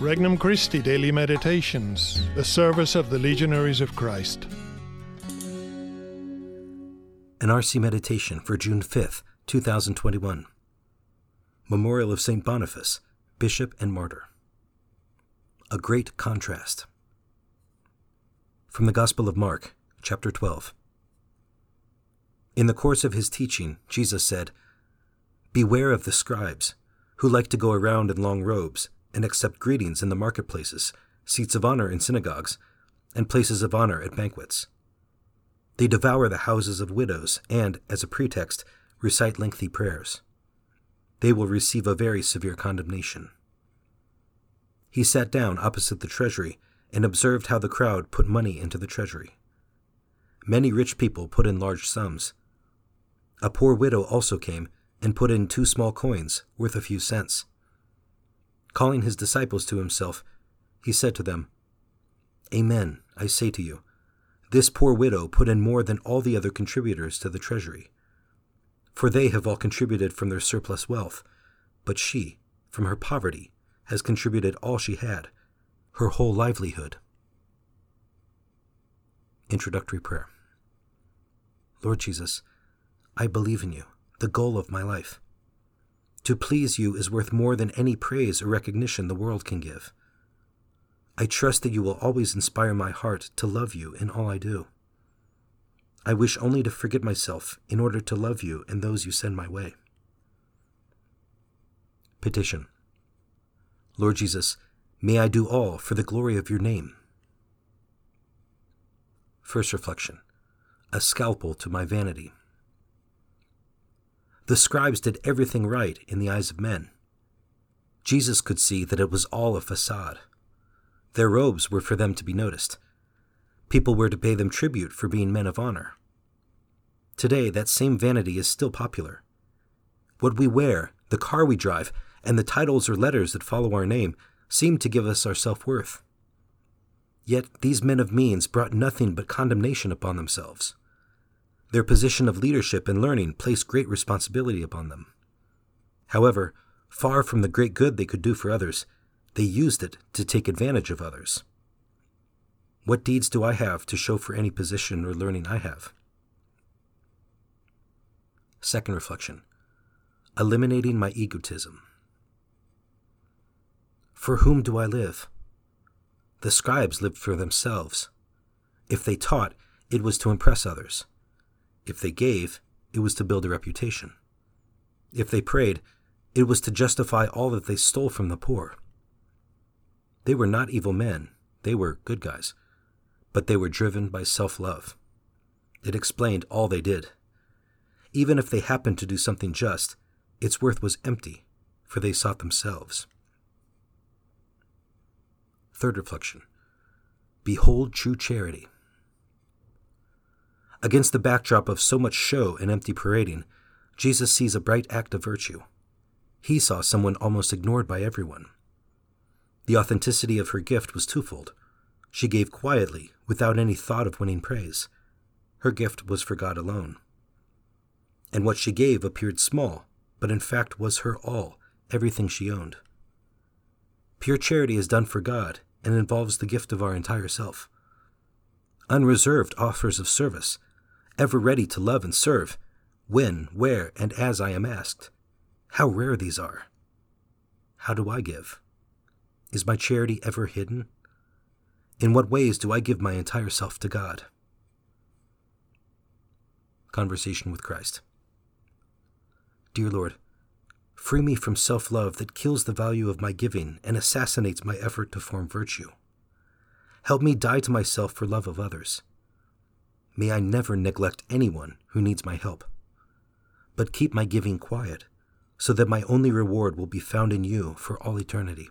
[0.00, 4.46] Regnum Christi Daily Meditations, the service of the Legionaries of Christ.
[7.40, 10.46] An RC Meditation for June 5th, 2021.
[11.68, 12.44] Memorial of St.
[12.44, 13.00] Boniface,
[13.40, 14.28] Bishop and Martyr.
[15.72, 16.86] A Great Contrast.
[18.68, 20.72] From the Gospel of Mark, chapter 12.
[22.54, 24.52] In the course of his teaching, Jesus said,
[25.52, 26.76] Beware of the scribes,
[27.16, 30.92] who like to go around in long robes and accept greetings in the marketplaces,
[31.24, 32.58] seats of honor in synagogues,
[33.14, 34.66] and places of honor at banquets.
[35.76, 38.64] They devour the houses of widows and, as a pretext,
[39.00, 40.22] recite lengthy prayers.
[41.20, 43.30] They will receive a very severe condemnation.
[44.90, 46.58] He sat down opposite the treasury
[46.92, 49.36] and observed how the crowd put money into the treasury.
[50.46, 52.32] Many rich people put in large sums.
[53.42, 54.68] A poor widow also came
[55.02, 57.44] and put in two small coins worth a few cents.
[58.74, 60.24] Calling his disciples to himself,
[60.84, 61.48] he said to them,
[62.54, 63.82] Amen, I say to you,
[64.50, 67.90] this poor widow put in more than all the other contributors to the treasury.
[68.94, 71.22] For they have all contributed from their surplus wealth,
[71.84, 72.38] but she,
[72.70, 73.52] from her poverty,
[73.84, 75.28] has contributed all she had,
[75.92, 76.96] her whole livelihood.
[79.50, 80.28] Introductory Prayer
[81.82, 82.42] Lord Jesus,
[83.16, 83.84] I believe in you,
[84.20, 85.20] the goal of my life.
[86.28, 89.94] To please you is worth more than any praise or recognition the world can give.
[91.16, 94.36] I trust that you will always inspire my heart to love you in all I
[94.36, 94.66] do.
[96.04, 99.36] I wish only to forget myself in order to love you and those you send
[99.36, 99.72] my way.
[102.20, 102.66] Petition
[103.96, 104.58] Lord Jesus,
[105.00, 106.94] may I do all for the glory of your name.
[109.40, 110.18] First reflection
[110.92, 112.34] A scalpel to my vanity.
[114.48, 116.88] The scribes did everything right in the eyes of men.
[118.02, 120.20] Jesus could see that it was all a facade.
[121.12, 122.78] Their robes were for them to be noticed.
[123.68, 125.96] People were to pay them tribute for being men of honor.
[127.18, 129.22] Today, that same vanity is still popular.
[130.20, 131.92] What we wear, the car we drive,
[132.24, 134.16] and the titles or letters that follow our name
[134.48, 136.02] seem to give us our self worth.
[137.26, 140.74] Yet these men of means brought nothing but condemnation upon themselves.
[141.70, 145.06] Their position of leadership and learning placed great responsibility upon them.
[146.08, 146.54] However,
[146.88, 148.86] far from the great good they could do for others,
[149.34, 151.44] they used it to take advantage of others.
[152.84, 155.92] What deeds do I have to show for any position or learning I have?
[158.62, 159.42] Second reflection
[160.38, 161.82] Eliminating my egotism.
[164.14, 165.28] For whom do I live?
[166.40, 168.08] The scribes lived for themselves.
[168.88, 169.54] If they taught,
[169.90, 171.04] it was to impress others.
[171.88, 172.60] If they gave,
[172.92, 174.12] it was to build a reputation.
[175.12, 175.80] If they prayed,
[176.34, 178.76] it was to justify all that they stole from the poor.
[180.24, 181.30] They were not evil men,
[181.62, 182.54] they were good guys,
[183.32, 184.96] but they were driven by self love.
[185.84, 187.08] It explained all they did.
[188.12, 189.96] Even if they happened to do something just,
[190.40, 191.44] its worth was empty,
[191.84, 193.06] for they sought themselves.
[195.74, 196.42] Third reflection
[197.44, 198.66] Behold true charity.
[200.82, 203.44] Against the backdrop of so much show and empty parading,
[203.96, 205.62] Jesus sees a bright act of virtue.
[206.40, 208.46] He saw someone almost ignored by everyone.
[209.66, 211.52] The authenticity of her gift was twofold.
[212.10, 214.88] She gave quietly, without any thought of winning praise.
[215.58, 216.96] Her gift was for God alone.
[218.32, 219.84] And what she gave appeared small,
[220.20, 221.58] but in fact was her all,
[221.90, 222.76] everything she owned.
[224.20, 227.68] Pure charity is done for God and involves the gift of our entire self.
[228.88, 230.58] Unreserved offers of service,
[231.18, 232.56] ever ready to love and serve,
[233.08, 235.10] when, where, and as I am asked.
[235.72, 236.66] How rare these are.
[237.82, 238.60] How do I give?
[239.52, 240.86] Is my charity ever hidden?
[242.00, 244.24] In what ways do I give my entire self to God?
[246.92, 248.00] Conversation with Christ.
[249.74, 250.14] Dear Lord,
[250.94, 254.76] free me from self love that kills the value of my giving and assassinates my
[254.76, 255.90] effort to form virtue.
[257.04, 259.02] Help me die to myself for love of others.
[260.18, 262.64] May I never neglect anyone who needs my help.
[263.76, 265.04] But keep my giving quiet,
[265.58, 268.68] so that my only reward will be found in you for all eternity.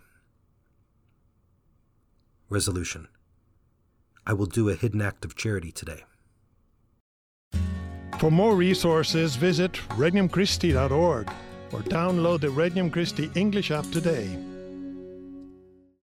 [2.50, 3.08] Resolution
[4.26, 6.04] I will do a hidden act of charity today.
[8.18, 11.30] For more resources, visit regnumchristi.org
[11.72, 14.36] or download the Regnum Christi English app today.